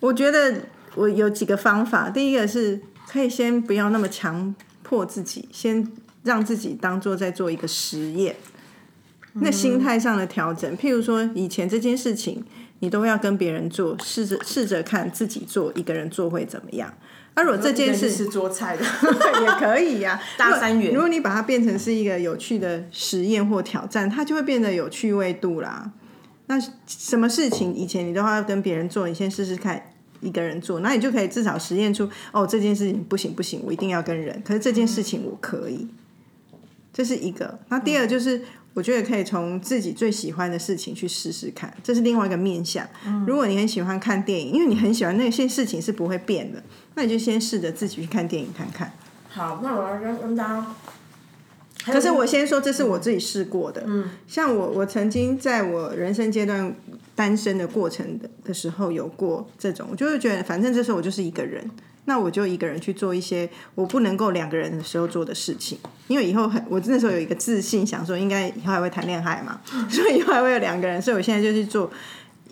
[0.00, 0.54] 我觉得
[0.94, 2.80] 我有几个方法，第一个是
[3.14, 5.86] 可以先不要那么强迫自己，先
[6.24, 8.34] 让自己当做在做一个实验。
[9.34, 12.44] 那心态上的调整，譬如说以前这件事情
[12.80, 16.92] 你都要跟别人做，试着试着看自己做一个人做会怎么样。
[17.36, 18.82] 那、如果这件事是做菜的，
[19.42, 25.92] 也可以呀、 大三元如果如果你把它变成是一个有趣的实验或挑战，它就会变得有趣味度啦。
[26.46, 34.42] 那什么事情以前你都要跟别人做，你先试试看一个人做，那你就可以至少实验出哦这件事情不行不行，我一定要跟人。
[34.44, 35.86] 可是这件事情我可以，
[36.92, 37.58] 这是一个。
[37.68, 38.42] 那第二就是。
[38.74, 42.84] 我觉得可以从自己最喜欢的事情去试试看，这是另外一个面向。
[43.24, 46.60] 如果你很喜欢看电影，因为你很喜欢那些事情是不会变的，
[46.96, 48.90] 那你就先试着自己去看电影看看。
[49.28, 50.66] 好，那我要跟跟大家。
[51.84, 53.84] 可是我先说，这是我自己试过的。
[53.86, 56.74] 嗯，像我，我曾经在我人生阶段
[57.14, 61.68] 单身的过程的的时候，有过这种，我就会觉得，反正这时候我就是一个人，
[62.06, 65.78] 那我就一个人去做一些我不能够两个人的时候做的事情。
[66.08, 71.90] 因为以后很，我那时候有一个自信，想说应该以后还会谈恋爱嘛， 所以以后还会有两个人，所以我现在就去做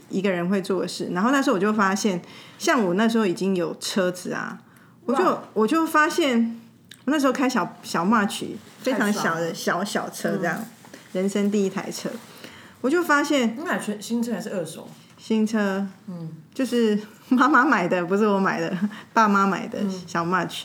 [0.09, 1.09] 一个人会做的事。
[1.13, 2.23] 然后那时候我就发现，
[2.59, 4.61] 像我那时候已经有车子啊，
[5.07, 6.61] 我就我就发现，
[7.05, 8.47] 我那时候开小小 March。
[8.83, 10.61] 非常小的小小车，这样、
[11.13, 12.11] 人生第一台车，
[12.83, 14.87] 我就发现你买全新车还是二手？
[15.17, 18.77] 新车，嗯，就是妈妈买的，不是我买的，
[19.13, 20.63] 爸妈买的小 March。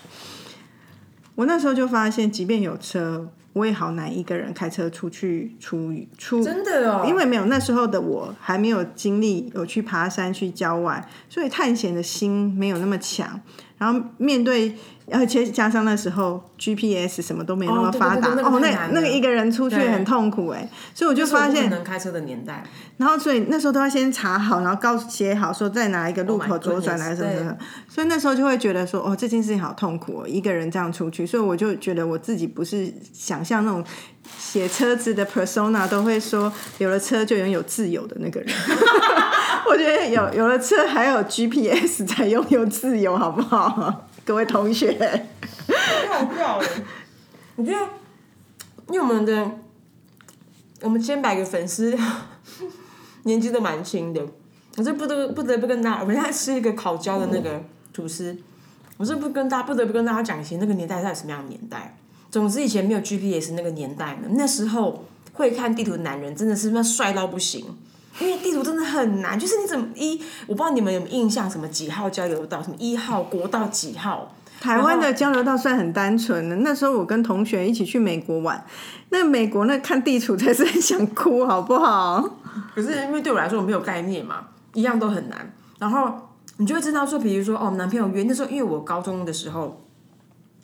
[1.36, 13.40] 我那时候就发现，即便有车，我也好难一个人开车出去出出，真的哦，因为没有那时候的我还没有经历有去爬山去郊外，所以探险的心没有那么强。
[13.78, 14.76] 然后面对，
[15.12, 22.64] 而且加上那时候 GPS 什么都没那么发达，哦那那个一个人出去很痛苦哎，所以我就发现，能开车的年代，
[22.98, 33.84] 然后所以那时候都要先查好，然后告写好说在哪一个路 Oh 口左转来什么什么，所以那时候就会觉得说，哦，这件事情好痛苦哦，一个人这样出去，所以我就觉得我自己不是想象那种
[34.38, 38.50] 写车子的 persona 都会说有了车就拥有自由的那个人。
[39.70, 44.07] 我觉得有有了车还有 GPS 才拥有自由，好不好？
[44.28, 44.92] 各位同学，
[46.10, 46.68] 好笑哎！
[47.56, 47.80] 我觉得，
[48.90, 49.52] 因为我们的
[50.82, 51.98] 我们千百个粉丝
[53.24, 54.22] 年纪都蛮轻的，
[54.76, 57.64] 我是不得不得不跟大家，我们现在吃一个烤焦的那个
[57.94, 58.38] 吐司，
[58.98, 61.96] 我是不跟大家不得不跟大家讲，以前那个年代在什么样的年代？
[62.30, 67.78] 总之以前没有 GPS 那个年代呢，那时候会看地图的男人真的是那帅到不行。
[68.20, 76.56] 因为地图真的很难，就是你怎么一，我不知道你们有没有印象，什么几号交流道，什么一号国道几号，台湾的交流道算很单纯的。
[76.58, 78.66] 那时候我跟同学一起去美国玩，
[79.10, 82.28] 那美国那看地图才是很想哭，好不好？
[82.74, 85.54] 可是因为对我来说我没有概念嘛，一样都很难。
[85.78, 86.12] 然后
[86.58, 89.87] 你就会知道说，比如说哦，男朋友约那时候，因为我高中的时候，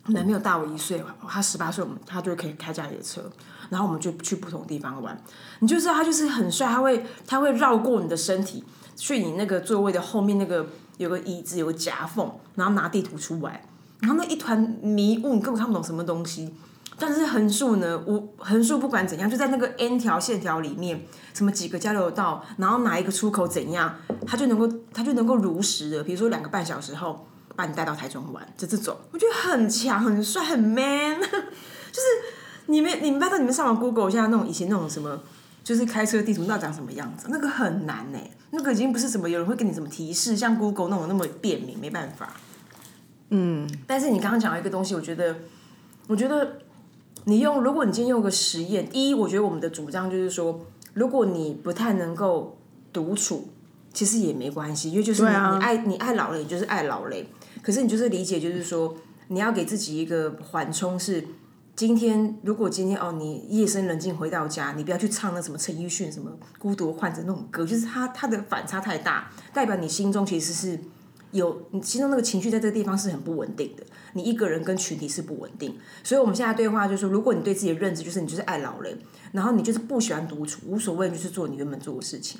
[0.07, 3.21] 男朋友大我一岁，他十八岁，我们他就可以开家里的车，
[3.69, 5.17] 然后我们就去不同地方玩。
[5.59, 8.63] 你就知道他就是很帅，他会他会绕过你的身体，
[8.97, 13.65] 去你那个座位的后面那个有个椅子有个夹缝，然后拿地图出来，
[14.01, 16.53] 然后那一团迷雾，你根本看不懂什么东西。
[16.95, 21.01] 但是横竖呢，我横竖不管怎样，就在那个 n 条线条里面，
[21.33, 23.95] 什么几个交流道，然后哪一个出口怎样，
[24.27, 31.19] 他就能够他就能够如实的，比如说两个半小时后把你带到台中玩，就这种，我觉得很强、很帅、很 man。
[31.21, 32.07] 就是
[32.67, 35.21] 你们你们拜托你们上网 Google 一下那种以前那种什么，
[35.63, 38.19] 就是开车地图那长什么样子，那个很难呢，
[38.51, 42.33] 那个已经不是什么有人会给你什么提示，像 Google 那种那么便民，没办法。
[43.29, 45.35] 嗯，但是你刚刚讲了一个东西，我觉得，
[46.07, 46.59] 我觉得。
[47.25, 50.59] 你用，如果你今天用个实验，一，我觉得我们的主张就是说，
[50.93, 52.57] 如果你不太能够
[52.91, 53.47] 独处，
[53.93, 57.25] 其实也没关系，因为就是你爱你爱劳累，就是爱劳累。
[57.63, 58.95] 可是你就是理解，就是说
[59.29, 61.25] 你要给自己一个缓冲，是
[61.75, 70.79] 今天如果今天哦，你夜深人静回到家，你不要去唱那什么陈奕迅什么孤独患者那种歌，就是他他的反差太大，代表你心中其实是。
[71.33, 78.95] 有你心中那个情绪在这个地方是很不稳定的，你一个人跟群体是不稳定，所以我们现在对话就是说，如果你对自己的认知就是你就是爱老人，
[79.31, 82.39] 然后你就是不喜欢独处，无所谓就是做你原本做的事情。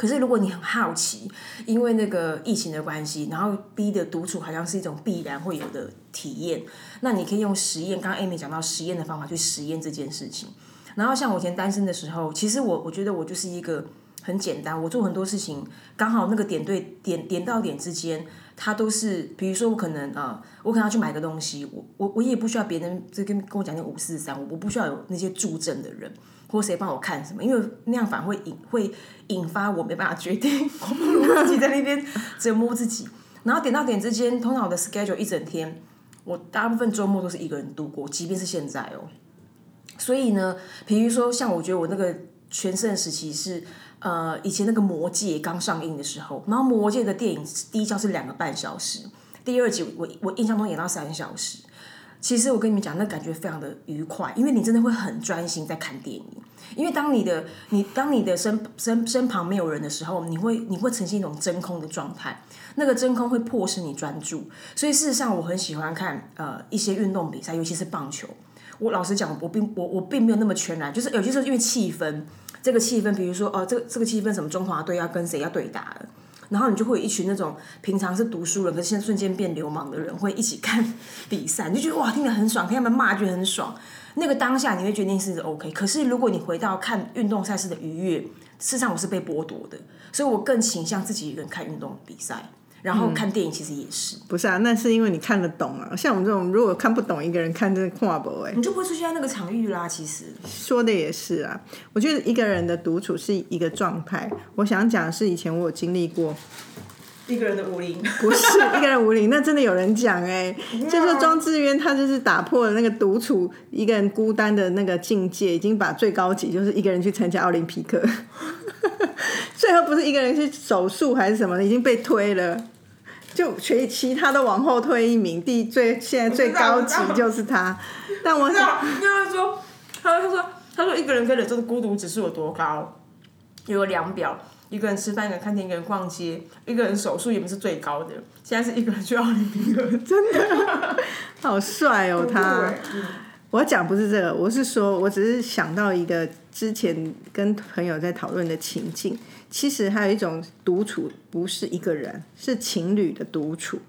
[0.00, 1.30] 可是如果你很好奇，
[1.66, 6.62] 因为那个疫情的关系，然后逼的独处好像是一种必然会有的体验，
[7.02, 10.48] 那你可以用实验，刚刚 Amy 讲到实验的方法去实验这件事情。
[10.94, 13.84] 然后像我以前单身的时候，其实我我觉得我就是一个。
[14.22, 26.12] 很简单，我做很多事情，刚好那个点对点点到点之间，它都是，比如说我可能啊，我可能要去买个东西，我我我也不需要别人这跟跟我讲那五四三，五我不需要有那些助阵的人，
[26.50, 28.92] 或谁帮我看什么，因为那样反而会引会
[29.28, 32.04] 引发我没办法决定， 我不如自己在那边
[32.38, 33.08] 折磨自己。
[33.44, 35.80] 然后点到点之间，通常我的 schedule 一整天，
[36.24, 39.08] 我大部分周末都是一个人度过，即便是现在哦。
[39.96, 42.14] 所以呢，比如说像我觉得我那个
[42.50, 43.62] 全盛时期是。
[44.02, 49.00] 呃，以前那个《魔戒》刚上映的时候，然后《魔戒》的电影第一集是两个半小时，
[49.44, 51.58] 第二集我我印象中演到三小时。
[52.20, 56.24] 其实我跟你们讲，那感觉非常的愉快，因为你真的会很专心在看电影。
[56.76, 62.42] 因为当你的你当你的身身身旁没有人的时候，你会你会呈现一种真空的状态，
[62.76, 64.44] 那个真空会迫使你专注。
[64.76, 68.28] 所以事实上，我很喜欢看呃一些运动比赛，尤其是棒球。
[68.78, 72.22] 我老实讲，我并我我并没有那么全然，就是有些时候因为气氛。
[72.62, 76.06] 这个气氛，比如说哦，这个这个气氛，什么中华队要跟谁要对打了，
[76.50, 80.94] 然后你就会有一群那种平常是读书人，可是现在瞬间变流氓的人，会一起看
[81.28, 83.74] 比赛，你就觉得哇，听得很爽，听他们骂觉得很爽。
[84.16, 88.20] 那个当下你会决定是 OK，可是如果你回到看运动赛事的愉悦，
[88.58, 89.78] 事实上我是被剥夺的，
[90.12, 92.50] 所以我更倾向自己一个人看运动比赛。
[92.82, 94.56] 然后看电影其实也是，不是啊？
[94.58, 95.94] 那是因为你看得懂啊。
[95.94, 99.86] 像我们这种如果看不懂一个人看，真的跨不哎，你就不会出现在那个场域啦。
[99.88, 101.60] 其实说的也是啊。
[101.92, 104.30] 我觉得一个人的独处是一个状态。
[104.54, 106.34] 我想讲的是，以前我有经历过
[107.34, 110.54] 一个人的武林，不是一个人武林，那真的有人讲哎，
[110.90, 118.02] 就说庄智渊他就是打破了那个独处一个人孤单的那个境界，已经把最高级就是一个人去参加奥林匹克。
[119.54, 122.56] 最后不是一个人去手术还是什么的，已经被推了，
[123.34, 127.78] 就全其他的往后推一名，第最现在最高级就是他。
[128.24, 129.58] 但我想，因为说，
[130.02, 132.96] 他他说他说一个人可以忍受的孤独指数有多高？
[133.66, 134.36] 有个量表，
[134.70, 138.14] 一个人吃饭，一个人看电影，一个人逛街，一个人手术也不是最高的。
[138.42, 140.96] 现在是一个人去奥林匹克，真的
[141.40, 142.24] 好帅哦！
[142.24, 142.72] 他，
[143.50, 149.18] 我讲不是这个，我是说我只是想到一个之前跟朋友在讨论的情境。
[149.50, 153.80] 其实还有一种独处，不是一个人，是情侣的独处。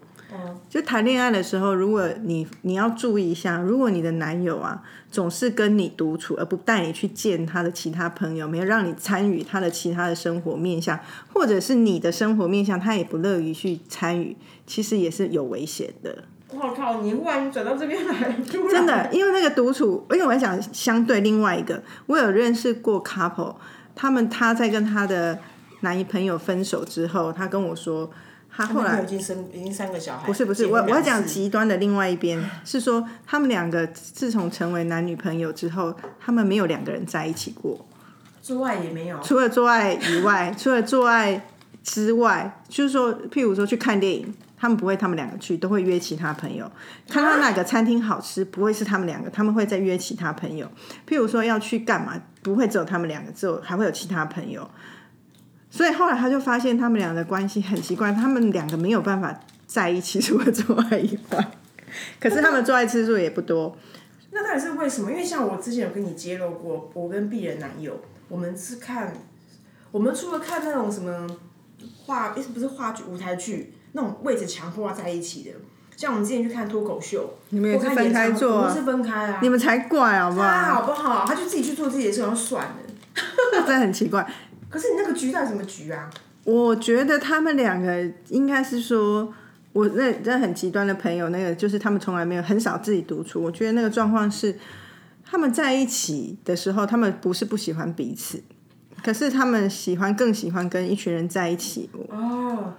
[0.70, 11.00] 就谈恋爱的时候，如果你你要注意一下，如果你的男友啊总是跟你独处，而不带你去见他的其他朋友，没有让你参与他的其他的生活面向，
[11.34, 16.24] 或者是你的生活面向，他也不乐于去参与，其实也是有危险的。
[16.50, 17.02] 我靠！
[17.02, 23.56] 你忽然转到这边来，真的，因为那个独处，因为我想相对另外一个，我有认识过 couple，
[23.96, 25.40] 他们他在跟他的。
[25.84, 28.08] 男朋友分手之后，他跟我说，
[28.54, 30.28] 他后来已经生已经三个小孩。
[30.28, 37.86] 不是不是，我我要讲极端的另外一边，是说他们两个自从成为男女朋友之后，他们没有两个人在一起过，
[38.42, 39.20] 做爱也没有。
[39.22, 41.48] 除了做爱以外， 除了做爱
[41.84, 46.70] 之外，就是说，譬如说去看电影，他们不会他们两个去，都会约其他朋友。
[47.08, 50.68] 看到哪个餐厅好吃，不会是他们两个，他们会再约其他朋友。
[51.08, 54.70] 譬如说要去干嘛，不会只有他们两个，只有还会有其他朋友。
[55.72, 59.34] 所以后来他就发现他们俩的关系很奇怪，他们两个没有办法
[59.66, 61.52] 在一起，除了做爱以外，
[62.20, 63.76] 可是他们做爱次数也不多。
[64.32, 65.10] 那到底是为什么？
[65.10, 67.98] 因为像我之前有跟你揭露过，我跟鄙人男友，
[68.28, 69.14] 我们是看，
[69.92, 71.26] 我们除了看那种什么
[72.06, 75.52] 话，诶不是话剧、舞台剧那种位置强化在一起的，
[75.96, 79.40] 像我们之前去看脱口秀，你们也是分开做啊我们是分开啊。
[79.42, 80.74] 你们才怪好不他好？
[80.76, 81.26] 好不好？
[81.26, 82.76] 他就自己去做自己的事，然后算了。
[83.66, 84.26] 真的很奇怪。
[84.72, 86.10] 可是你那个局到底什么局啊？
[86.44, 89.32] 我觉得他们两个应该是说，
[89.74, 93.44] 我那那很极端的朋友，那个就是他们从来没有很少自己独处。
[93.44, 94.58] 我觉得那个状况是，
[95.24, 98.42] 他们在一起的时候，他们不是不喜欢彼此，
[99.04, 101.90] 可是他们喜欢更喜欢跟一群人在一起。
[102.10, 102.74] 哦，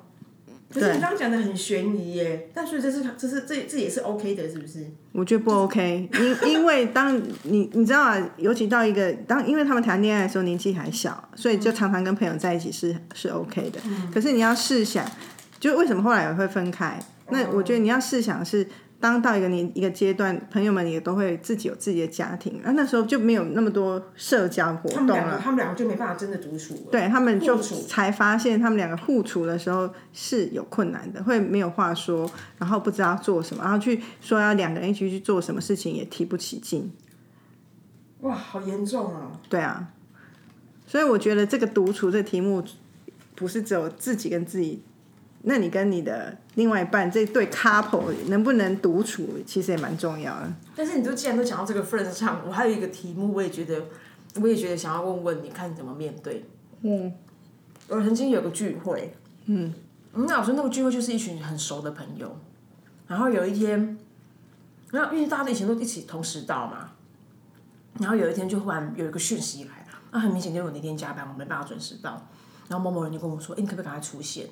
[0.72, 4.86] 可是你刚刚讲的很悬疑耶，但所以这是这是这这也是 OK 的，是不是？
[5.12, 13.80] 我觉得不 OK，因因为当你你知道啊，尤其到一个当，因为他们谈恋爱的时候年纪还小，所以就常常跟朋友在一起是是 OK 的。
[14.12, 15.04] 可是你要试想，
[15.60, 16.98] 就为什么后来也会分开？
[17.28, 18.66] 那我觉得你要试想是，
[19.02, 25.40] 当到一个年一个阶段，朋友们也都会自己有自己的家庭，啊，那时候就没有那么多社交活动了。
[25.42, 26.80] 他们两个就没办法真的独处了。
[26.92, 36.92] 对他们就才发现，他们两个互处的时候是有困难的，会没有话说，然后不知道做什么，然后去说要两个人一起去做什么事情也提不起劲。
[38.20, 39.32] 哇，好严重啊！
[39.48, 39.88] 对啊，
[40.86, 42.62] 所以我觉得这个独处这个题目
[43.34, 44.80] 不是只有自己跟自己，
[45.44, 50.52] 那你跟你的另外一半这对 couple 能不能独处，其实也蛮重要的。
[50.76, 53.82] 但是你都既然都讲到这个份上，我还有一个题目，我也觉得，
[54.40, 56.44] 我也觉得想要问问你，看你怎么面对。
[56.82, 57.12] 嗯，
[57.88, 59.12] 我曾经有个聚会，
[59.46, 59.74] 嗯，
[60.12, 62.36] 那我说那个聚会就是一群很熟的朋友，
[63.08, 63.98] 然后有一天，
[64.92, 66.90] 然后因为大家以前都一起同时到嘛，
[67.98, 72.28] 然后有一天就忽然有一个讯息来，那很明显就是我那天加班，我没办法准时到，
[72.68, 74.46] 然后某某人就跟我说，哎、你可不可以赶快出现？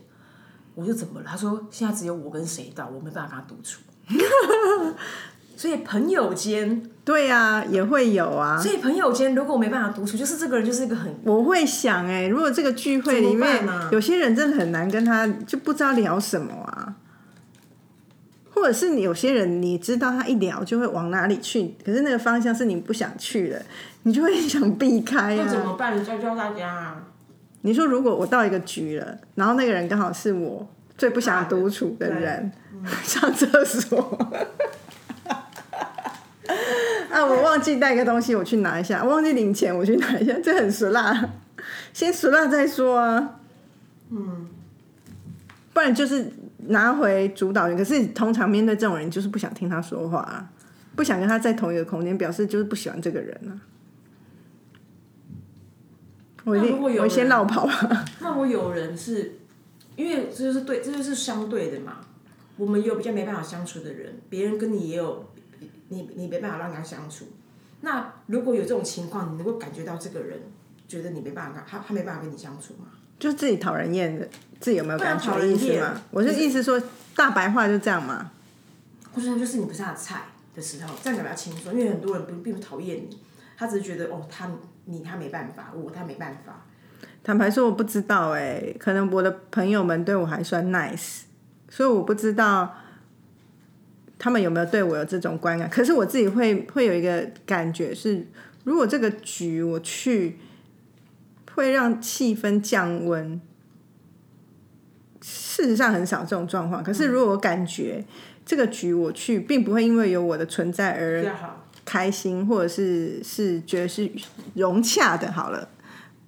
[0.75, 1.27] 我就怎么了？
[1.29, 3.81] 他说现在只有我跟谁到，我没办法跟他独处。
[5.57, 8.59] 所以朋友间， 对呀、也会有啊。
[8.59, 16.95] 所以朋友间如果我没办法独处，就是这个人就是一个很我会想、哎，如果这个聚会里面、啊有些人真的很难跟他，就不知道聊什么啊。
[18.53, 23.62] 或者是你有些人，你知道他一聊就会往哪里去，可是那个方向是你不想去的，
[24.03, 25.43] 你就会 想避开啊。
[25.45, 25.99] 那怎么办？
[25.99, 27.03] 你教教大家啊！
[27.63, 32.51] 你说如果我到一个局了，然后那个人刚好是我最不想独处的人，
[33.03, 34.19] 上厕所。
[37.11, 39.03] 啊，我忘记带个东西，我去拿一下。
[39.05, 40.33] 我忘记领钱，我去拿一下。
[40.43, 41.31] 这很俗辣，
[41.93, 43.41] 先俗辣再说啊。
[44.11, 44.49] 嗯，
[45.73, 46.33] 不然就是
[46.69, 47.77] 拿回主导权。
[47.77, 50.49] 可是通常面对这种人，就是不想听他说话啊，
[50.95, 53.53] 不想跟他在同一个空间，表示就是不喜欢这个人啊。
[56.51, 58.05] 我一定那如果有我先人绕跑啊。
[58.21, 59.39] 那我有人是，
[59.97, 61.99] 因为这就是对，这就是相对的嘛。
[62.57, 65.31] 我们有比较没办法相处的人，别人跟你也有，
[65.89, 67.27] 你你没办法让他相处。
[67.81, 70.41] 那如果有这种情况，你能够感觉到这个人
[70.87, 72.89] 觉得你没办法跟他，他没办法跟你相处吗？
[73.19, 74.29] 就是自己讨人厌的，
[74.61, 76.03] 自己有没有感觉对啊讨厌意思吗？
[76.11, 76.83] 我是意思说，
[77.17, 78.31] 大白话就这样嘛。
[79.15, 80.25] 或者就是你不是他的菜
[80.55, 83.19] 的时候，这样讲比较轻松，因为很多人不并不讨厌你，
[83.57, 84.51] 他只是觉得哦，他
[84.87, 86.66] 你他没办法，我他没办法。
[87.22, 91.22] 坦白说，我不知道哎、可能我的朋友们对我还算 nice，
[91.68, 92.74] 所以我不知道
[94.18, 95.68] 他们有没有对我有这种观感。
[95.68, 98.26] 可是我自己会会有一个感觉是，
[98.64, 100.39] 如果这个局我去，
[101.55, 103.41] 会让气氛降温。
[105.20, 108.03] 事实上很少这种状况，可是如果我感觉
[108.47, 111.22] 这个局我去，并不会因为有我的存在而。
[111.91, 114.09] 开心，或者是是觉得是
[114.55, 115.68] 融洽的，好了，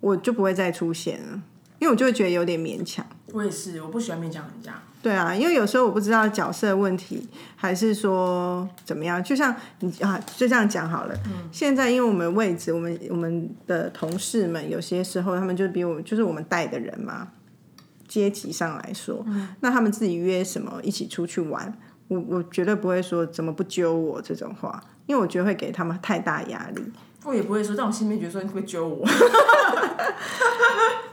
[0.00, 1.40] 我就不会再出现了，
[1.78, 3.06] 因为我就会觉得有点勉强。
[3.32, 4.74] 我也是，我不喜欢勉强人家。
[5.00, 9.22] 对啊，因为有时候我不知道角色问题，还是说怎么样。
[9.22, 11.14] 就像你啊，就这样讲好了。
[11.52, 17.28] 现在因为我们位置，我们我们的同事们有些时候他们就比我就是我们带的人嘛，
[18.08, 19.24] 阶级上来说，
[19.60, 21.72] 那他们自己约什么一起出去玩，
[22.08, 24.82] 我我绝对不会说怎么不揪我这种话，
[25.12, 26.82] 因为我觉得会给他们太大压力。
[27.24, 29.06] 我也不会说，但我心里面觉得说你会不会揪我？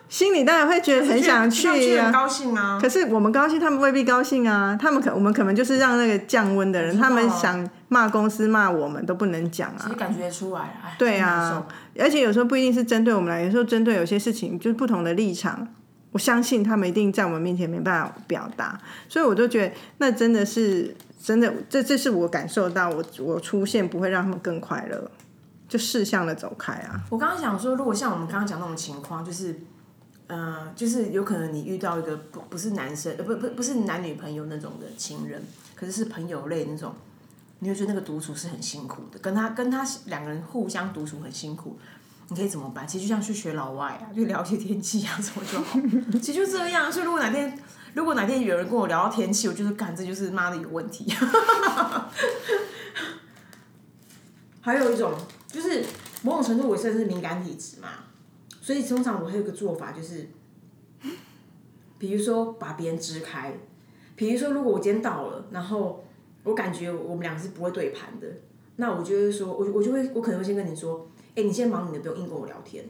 [0.07, 2.79] 心里当然会觉得很想去啊高兴啊。
[2.81, 4.77] 可是我们高兴，他们未必高兴啊。
[4.81, 9.95] 他们可我们可能就是让那个降温的人，他们想骂公司骂我们都不能讲啊其实。
[9.95, 11.67] 感觉出来，哎，对啊，
[11.99, 15.67] 而且有时候不一定是针对我们来，有时候针对有些事情就是不同的立场。
[16.11, 25.11] 我相信他们一定在我们面前没办法表达，所以我就觉得那真的是真的，这这是我感受到我我出现不会让他们更快乐，
[25.67, 27.03] 就适向的走开啊。
[27.09, 29.59] 我刚刚想说，如果像我们刚刚讲那种情况，就是
[30.27, 35.41] 呃，就是有可能你遇到一个不不是男生，呃，不不不是男女朋友那种的情人，
[35.75, 36.93] 可是是朋友类那种，
[37.59, 41.77] 你会觉得那个独处是很辛苦的，跟他跟他两个人互相独处很辛苦。
[42.31, 42.87] 你可以怎么办？
[42.87, 45.79] 其实就像去学老外啊，就聊一些天气啊什么就好。
[46.21, 46.91] 其实就这样。
[46.91, 47.57] 所以如果哪天
[47.93, 51.11] 如果哪天有人跟我聊到天气，我就是干，这就是妈的有问题。
[54.61, 55.13] 还有一种
[55.47, 55.83] 就是
[56.21, 57.89] 某种程度我算是敏感体质嘛，
[58.61, 60.29] 所以通常我还有个做法就是，
[61.97, 63.57] 比如说把别人支开，
[64.15, 66.05] 比如说如果我今天到了，然后
[66.43, 68.27] 我感觉我们俩是不会对盘的，
[68.75, 72.85] 那我就会说，我我就会我可能会先跟你说，哎、你先忙你的，不用硬跟我聊天。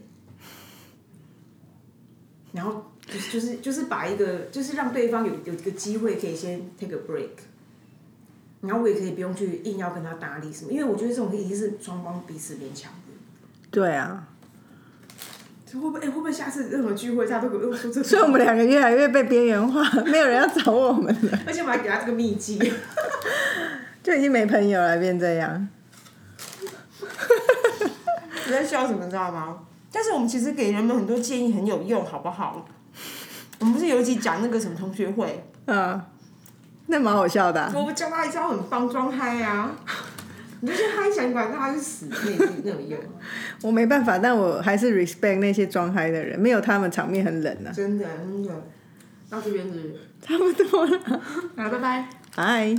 [2.51, 7.29] 然后就是就是就是把一个就是让对方有有一个机会可以先 take a break，
[8.61, 13.13] 然后我也可以不用去硬要跟他搭理什么，因为我觉得这种已经是双方彼此勉强的。
[13.71, 14.27] 对啊，
[15.73, 18.27] 会不会、哎会不会下次任何聚会大家都给我说这所以我？
[18.27, 22.57] 们两个越来越被边缘化， 没有人要找我们了， 而且我还给他这个秘籍，
[24.03, 25.67] 就已经没朋友了，变这样。
[28.45, 29.59] 你在笑什么，你知道吗？
[29.91, 32.67] 但是我们其实给人们很多建议很有用，好不好？
[33.59, 36.01] 我们不是有一集讲那个什么同学会，嗯，
[36.87, 39.75] 那蛮好笑的啊、我们教他一招很棒装嗨啊，
[40.61, 42.99] 你就去嗨想管他去死，那那种用，
[43.61, 47.71] 我没办法，但我还是 respect 那些装嗨的人，没有他们场面很冷啊。
[47.71, 48.63] 真的真的。
[49.29, 51.21] 到这边是不是，差不多了，
[51.55, 52.09] 好，拜拜。
[52.35, 52.75] 拜。